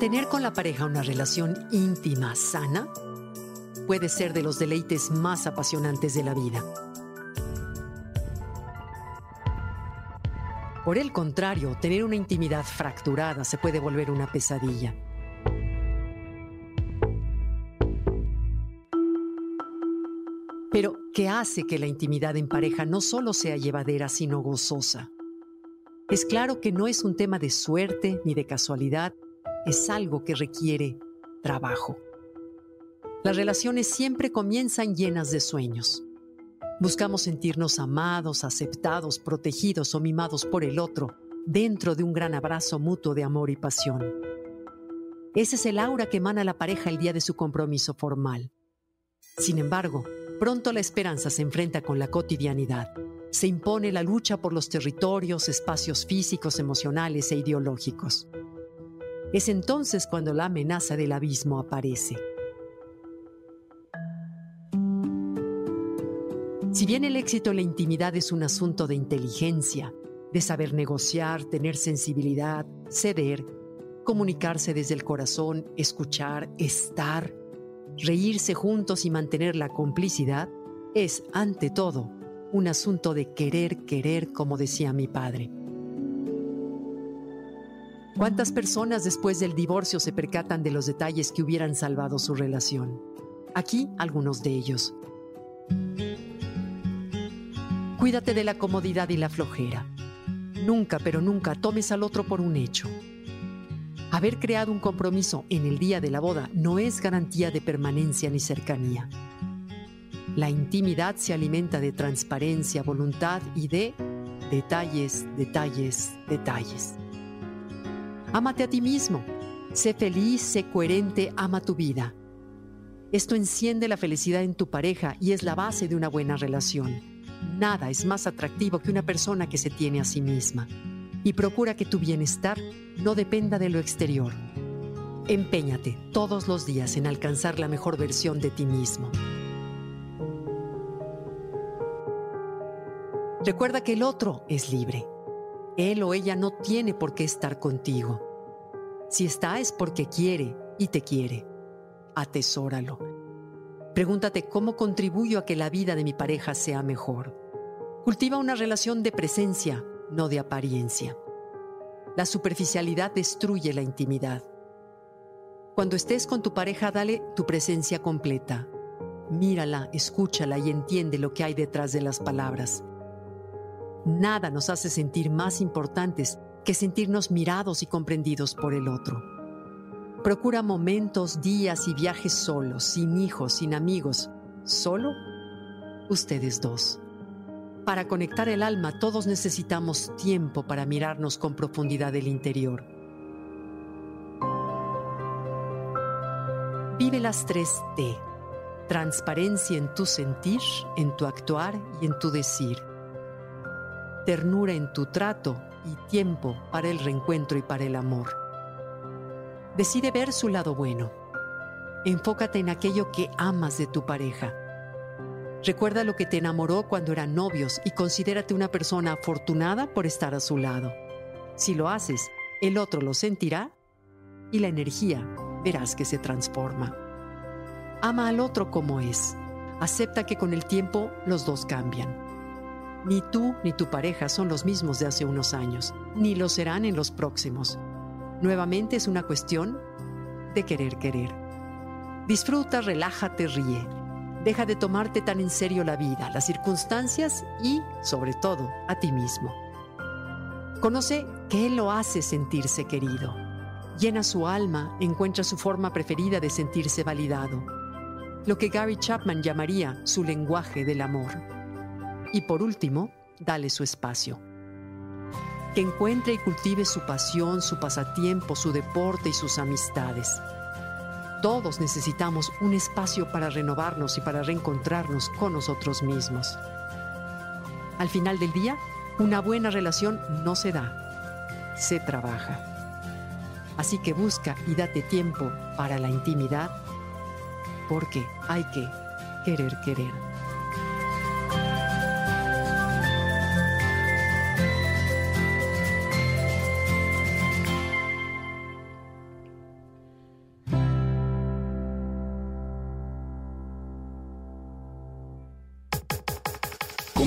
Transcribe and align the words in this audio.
Mantener 0.00 0.28
con 0.28 0.42
la 0.42 0.54
pareja 0.54 0.86
una 0.86 1.02
relación 1.02 1.54
íntima, 1.72 2.34
sana, 2.34 2.88
puede 3.86 4.08
ser 4.08 4.32
de 4.32 4.42
los 4.42 4.58
deleites 4.58 5.10
más 5.10 5.46
apasionantes 5.46 6.14
de 6.14 6.22
la 6.24 6.32
vida. 6.32 6.64
Por 10.86 10.96
el 10.96 11.12
contrario, 11.12 11.76
tener 11.82 12.02
una 12.02 12.16
intimidad 12.16 12.64
fracturada 12.64 13.44
se 13.44 13.58
puede 13.58 13.78
volver 13.78 14.10
una 14.10 14.26
pesadilla. 14.32 14.94
Pero, 20.72 20.96
¿qué 21.12 21.28
hace 21.28 21.64
que 21.64 21.78
la 21.78 21.86
intimidad 21.86 22.38
en 22.38 22.48
pareja 22.48 22.86
no 22.86 23.02
solo 23.02 23.34
sea 23.34 23.58
llevadera, 23.58 24.08
sino 24.08 24.40
gozosa? 24.40 25.10
Es 26.08 26.24
claro 26.24 26.62
que 26.62 26.72
no 26.72 26.86
es 26.86 27.04
un 27.04 27.16
tema 27.16 27.38
de 27.38 27.50
suerte 27.50 28.18
ni 28.24 28.32
de 28.32 28.46
casualidad, 28.46 29.12
es 29.66 29.90
algo 29.90 30.24
que 30.24 30.34
requiere 30.34 30.98
trabajo. 31.42 31.96
Las 33.22 33.36
relaciones 33.36 33.86
siempre 33.88 34.32
comienzan 34.32 34.94
llenas 34.94 35.30
de 35.30 35.40
sueños. 35.40 36.02
Buscamos 36.80 37.22
sentirnos 37.22 37.78
amados, 37.78 38.44
aceptados, 38.44 39.18
protegidos 39.18 39.94
o 39.94 40.00
mimados 40.00 40.46
por 40.46 40.64
el 40.64 40.78
otro, 40.78 41.14
dentro 41.44 41.94
de 41.94 42.02
un 42.02 42.14
gran 42.14 42.34
abrazo 42.34 42.78
mutuo 42.78 43.14
de 43.14 43.22
amor 43.22 43.50
y 43.50 43.56
pasión. 43.56 44.02
Ese 45.34 45.56
es 45.56 45.66
el 45.66 45.78
aura 45.78 46.06
que 46.06 46.16
emana 46.16 46.42
la 46.42 46.56
pareja 46.56 46.88
el 46.88 46.96
día 46.98 47.12
de 47.12 47.20
su 47.20 47.34
compromiso 47.34 47.92
formal. 47.94 48.50
Sin 49.36 49.58
embargo, 49.58 50.04
pronto 50.38 50.72
la 50.72 50.80
esperanza 50.80 51.28
se 51.28 51.42
enfrenta 51.42 51.82
con 51.82 51.98
la 51.98 52.08
cotidianidad. 52.08 52.92
Se 53.30 53.46
impone 53.46 53.92
la 53.92 54.02
lucha 54.02 54.38
por 54.38 54.52
los 54.52 54.68
territorios, 54.68 55.48
espacios 55.48 56.06
físicos, 56.06 56.58
emocionales 56.58 57.30
e 57.30 57.36
ideológicos. 57.36 58.26
Es 59.32 59.48
entonces 59.48 60.08
cuando 60.08 60.34
la 60.34 60.46
amenaza 60.46 60.96
del 60.96 61.12
abismo 61.12 61.60
aparece. 61.60 62.16
Si 66.72 66.86
bien 66.86 67.04
el 67.04 67.14
éxito 67.16 67.50
en 67.50 67.56
la 67.56 67.62
intimidad 67.62 68.16
es 68.16 68.32
un 68.32 68.42
asunto 68.42 68.88
de 68.88 68.96
inteligencia, 68.96 69.94
de 70.32 70.40
saber 70.40 70.74
negociar, 70.74 71.44
tener 71.44 71.76
sensibilidad, 71.76 72.66
ceder, 72.88 73.44
comunicarse 74.04 74.74
desde 74.74 74.94
el 74.94 75.04
corazón, 75.04 75.64
escuchar, 75.76 76.50
estar, 76.58 77.32
reírse 77.98 78.54
juntos 78.54 79.04
y 79.04 79.10
mantener 79.10 79.54
la 79.54 79.68
complicidad, 79.68 80.48
es, 80.94 81.22
ante 81.32 81.70
todo, 81.70 82.10
un 82.52 82.66
asunto 82.66 83.14
de 83.14 83.32
querer, 83.32 83.84
querer, 83.84 84.32
como 84.32 84.56
decía 84.56 84.92
mi 84.92 85.06
padre. 85.06 85.50
¿Cuántas 88.20 88.52
personas 88.52 89.02
después 89.02 89.40
del 89.40 89.54
divorcio 89.54 89.98
se 89.98 90.12
percatan 90.12 90.62
de 90.62 90.70
los 90.70 90.84
detalles 90.84 91.32
que 91.32 91.42
hubieran 91.42 91.74
salvado 91.74 92.18
su 92.18 92.34
relación? 92.34 93.00
Aquí 93.54 93.88
algunos 93.96 94.42
de 94.42 94.50
ellos. 94.50 94.92
Cuídate 97.98 98.34
de 98.34 98.44
la 98.44 98.58
comodidad 98.58 99.08
y 99.08 99.16
la 99.16 99.30
flojera. 99.30 99.86
Nunca, 100.66 100.98
pero 100.98 101.22
nunca 101.22 101.54
tomes 101.54 101.92
al 101.92 102.02
otro 102.02 102.24
por 102.24 102.42
un 102.42 102.56
hecho. 102.56 102.90
Haber 104.10 104.38
creado 104.38 104.70
un 104.70 104.80
compromiso 104.80 105.46
en 105.48 105.64
el 105.64 105.78
día 105.78 106.02
de 106.02 106.10
la 106.10 106.20
boda 106.20 106.50
no 106.52 106.78
es 106.78 107.00
garantía 107.00 107.50
de 107.50 107.62
permanencia 107.62 108.28
ni 108.28 108.38
cercanía. 108.38 109.08
La 110.36 110.50
intimidad 110.50 111.16
se 111.16 111.32
alimenta 111.32 111.80
de 111.80 111.92
transparencia, 111.92 112.82
voluntad 112.82 113.40
y 113.54 113.68
de 113.68 113.94
detalles, 114.50 115.24
detalles, 115.38 116.10
detalles. 116.28 116.99
Ámate 118.32 118.62
a 118.62 118.70
ti 118.70 118.80
mismo. 118.80 119.24
Sé 119.72 119.92
feliz, 119.92 120.40
sé 120.40 120.64
coherente, 120.70 121.32
ama 121.36 121.60
tu 121.60 121.74
vida. 121.74 122.14
Esto 123.10 123.34
enciende 123.34 123.88
la 123.88 123.96
felicidad 123.96 124.44
en 124.44 124.54
tu 124.54 124.70
pareja 124.70 125.16
y 125.20 125.32
es 125.32 125.42
la 125.42 125.56
base 125.56 125.88
de 125.88 125.96
una 125.96 126.08
buena 126.08 126.36
relación. 126.36 127.02
Nada 127.58 127.90
es 127.90 128.04
más 128.04 128.28
atractivo 128.28 128.78
que 128.78 128.90
una 128.90 129.02
persona 129.02 129.48
que 129.48 129.58
se 129.58 129.68
tiene 129.68 130.00
a 130.00 130.04
sí 130.04 130.20
misma. 130.20 130.68
Y 131.24 131.32
procura 131.32 131.74
que 131.74 131.84
tu 131.84 131.98
bienestar 131.98 132.56
no 132.98 133.16
dependa 133.16 133.58
de 133.58 133.68
lo 133.68 133.80
exterior. 133.80 134.32
Empeñate 135.26 135.98
todos 136.12 136.46
los 136.46 136.66
días 136.66 136.96
en 136.96 137.08
alcanzar 137.08 137.58
la 137.58 137.66
mejor 137.66 137.98
versión 137.98 138.38
de 138.40 138.50
ti 138.50 138.64
mismo. 138.64 139.10
Recuerda 143.44 143.82
que 143.82 143.94
el 143.94 144.04
otro 144.04 144.44
es 144.48 144.70
libre 144.70 145.04
él 145.76 146.02
o 146.02 146.14
ella 146.14 146.36
no 146.36 146.52
tiene 146.52 146.94
por 146.94 147.14
qué 147.14 147.24
estar 147.24 147.58
contigo. 147.58 148.20
Si 149.08 149.26
está 149.26 149.58
es 149.58 149.72
porque 149.72 150.06
quiere 150.06 150.56
y 150.78 150.88
te 150.88 151.02
quiere. 151.02 151.46
Atesóralo. 152.14 152.98
Pregúntate 153.94 154.44
cómo 154.44 154.76
contribuyo 154.76 155.38
a 155.38 155.44
que 155.44 155.56
la 155.56 155.68
vida 155.68 155.94
de 155.94 156.04
mi 156.04 156.12
pareja 156.12 156.54
sea 156.54 156.82
mejor. 156.82 157.36
Cultiva 158.04 158.38
una 158.38 158.54
relación 158.54 159.02
de 159.02 159.12
presencia, 159.12 159.84
no 160.10 160.28
de 160.28 160.38
apariencia. 160.38 161.16
La 162.16 162.24
superficialidad 162.24 163.12
destruye 163.12 163.72
la 163.72 163.82
intimidad. 163.82 164.44
Cuando 165.74 165.96
estés 165.96 166.26
con 166.26 166.42
tu 166.42 166.54
pareja, 166.54 166.90
dale 166.90 167.22
tu 167.34 167.46
presencia 167.46 168.00
completa. 168.00 168.68
Mírala, 169.30 169.88
escúchala 169.92 170.58
y 170.58 170.70
entiende 170.70 171.18
lo 171.18 171.32
que 171.32 171.44
hay 171.44 171.54
detrás 171.54 171.92
de 171.92 172.00
las 172.00 172.20
palabras. 172.20 172.84
Nada 174.04 174.50
nos 174.50 174.70
hace 174.70 174.88
sentir 174.88 175.30
más 175.30 175.60
importantes 175.60 176.38
que 176.64 176.74
sentirnos 176.74 177.30
mirados 177.30 177.82
y 177.82 177.86
comprendidos 177.86 178.54
por 178.54 178.72
el 178.74 178.88
otro. 178.88 179.22
Procura 180.24 180.62
momentos, 180.62 181.40
días 181.40 181.88
y 181.88 181.94
viajes 181.94 182.32
solos, 182.32 182.84
sin 182.84 183.18
hijos, 183.20 183.54
sin 183.54 183.74
amigos, 183.74 184.30
solo 184.64 185.10
ustedes 186.08 186.60
dos. 186.60 186.98
Para 187.84 188.06
conectar 188.06 188.48
el 188.48 188.62
alma 188.62 188.98
todos 188.98 189.26
necesitamos 189.26 190.14
tiempo 190.16 190.62
para 190.62 190.86
mirarnos 190.86 191.38
con 191.38 191.54
profundidad 191.54 192.12
del 192.12 192.26
interior. 192.26 192.84
Vive 196.98 197.20
las 197.20 197.46
tres 197.46 197.82
T. 197.96 198.16
Transparencia 198.88 199.78
en 199.78 199.94
tu 199.94 200.04
sentir, 200.04 200.60
en 200.96 201.16
tu 201.16 201.24
actuar 201.24 201.80
y 202.02 202.06
en 202.06 202.18
tu 202.18 202.30
decir 202.30 202.89
ternura 204.24 204.72
en 204.72 204.92
tu 204.92 205.06
trato 205.06 205.60
y 205.84 205.94
tiempo 206.08 206.56
para 206.70 206.88
el 206.88 206.98
reencuentro 206.98 207.58
y 207.58 207.62
para 207.62 207.84
el 207.84 207.96
amor. 207.96 208.28
Decide 209.76 210.10
ver 210.10 210.32
su 210.32 210.48
lado 210.48 210.74
bueno. 210.74 211.10
Enfócate 212.04 212.58
en 212.58 212.70
aquello 212.70 213.10
que 213.12 213.30
amas 213.38 213.78
de 213.78 213.86
tu 213.86 214.04
pareja. 214.04 214.54
Recuerda 215.62 216.04
lo 216.04 216.16
que 216.16 216.26
te 216.26 216.38
enamoró 216.38 216.88
cuando 216.88 217.12
eran 217.12 217.34
novios 217.34 217.80
y 217.84 217.90
considérate 217.90 218.54
una 218.54 218.68
persona 218.68 219.12
afortunada 219.12 219.92
por 219.92 220.06
estar 220.06 220.34
a 220.34 220.40
su 220.40 220.56
lado. 220.56 220.92
Si 221.56 221.74
lo 221.74 221.88
haces, 221.88 222.30
el 222.62 222.78
otro 222.78 223.00
lo 223.02 223.12
sentirá 223.12 223.70
y 224.50 224.58
la 224.58 224.68
energía 224.68 225.26
verás 225.62 225.94
que 225.94 226.04
se 226.04 226.18
transforma. 226.18 226.96
Ama 228.02 228.28
al 228.28 228.40
otro 228.40 228.70
como 228.70 229.00
es. 229.00 229.36
Acepta 229.80 230.24
que 230.24 230.36
con 230.36 230.54
el 230.54 230.64
tiempo 230.64 231.10
los 231.26 231.44
dos 231.44 231.66
cambian. 231.66 232.16
Ni 233.04 233.22
tú 233.32 233.54
ni 233.64 233.72
tu 233.72 233.88
pareja 233.88 234.28
son 234.28 234.48
los 234.48 234.64
mismos 234.64 234.98
de 234.98 235.06
hace 235.06 235.24
unos 235.24 235.54
años, 235.54 235.94
ni 236.14 236.34
lo 236.34 236.48
serán 236.48 236.84
en 236.84 236.96
los 236.96 237.10
próximos. 237.10 237.78
Nuevamente 238.42 238.96
es 238.96 239.08
una 239.08 239.22
cuestión 239.22 239.78
de 240.54 240.64
querer 240.64 240.96
querer. 240.98 241.30
Disfruta, 242.26 242.80
relájate, 242.80 243.46
ríe. 243.46 243.86
Deja 244.44 244.66
de 244.66 244.76
tomarte 244.76 245.20
tan 245.20 245.40
en 245.40 245.50
serio 245.50 245.84
la 245.84 245.96
vida, 245.96 246.30
las 246.32 246.46
circunstancias 246.46 247.44
y, 247.62 247.80
sobre 248.02 248.32
todo, 248.34 248.70
a 248.88 248.98
ti 248.98 249.12
mismo. 249.12 249.52
Conoce 250.80 251.26
qué 251.48 251.68
lo 251.68 251.90
hace 251.90 252.22
sentirse 252.22 252.86
querido 252.86 253.34
llena 254.00 254.22
su 254.22 254.46
alma, 254.46 254.96
encuentra 254.98 255.44
su 255.44 255.56
forma 255.58 255.92
preferida 255.92 256.40
de 256.40 256.48
sentirse 256.48 257.04
validado, 257.04 257.62
lo 258.46 258.56
que 258.56 258.68
Gary 258.68 258.96
Chapman 258.96 259.42
llamaría 259.42 260.00
su 260.04 260.24
lenguaje 260.24 260.84
del 260.86 261.02
amor. 261.02 261.59
Y 262.32 262.42
por 262.42 262.62
último, 262.62 263.10
dale 263.40 263.70
su 263.70 263.82
espacio. 263.82 264.38
Que 265.74 265.80
encuentre 265.80 266.34
y 266.34 266.38
cultive 266.38 266.84
su 266.84 267.00
pasión, 267.00 267.62
su 267.62 267.78
pasatiempo, 267.78 268.54
su 268.54 268.72
deporte 268.72 269.30
y 269.30 269.32
sus 269.32 269.58
amistades. 269.58 270.40
Todos 271.42 271.80
necesitamos 271.80 272.52
un 272.60 272.74
espacio 272.74 273.30
para 273.32 273.50
renovarnos 273.50 274.18
y 274.18 274.20
para 274.20 274.42
reencontrarnos 274.42 275.30
con 275.38 275.54
nosotros 275.54 276.02
mismos. 276.02 276.58
Al 277.98 278.08
final 278.08 278.38
del 278.38 278.52
día, 278.52 278.76
una 279.18 279.40
buena 279.40 279.70
relación 279.70 280.20
no 280.44 280.54
se 280.54 280.72
da, 280.72 281.74
se 281.76 281.98
trabaja. 282.00 282.60
Así 283.76 283.98
que 283.98 284.12
busca 284.12 284.54
y 284.66 284.74
date 284.74 285.02
tiempo 285.02 285.50
para 285.76 285.98
la 285.98 286.08
intimidad, 286.08 286.70
porque 287.88 288.26
hay 288.48 288.64
que 288.64 288.88
querer 289.44 289.78
querer. 289.84 290.29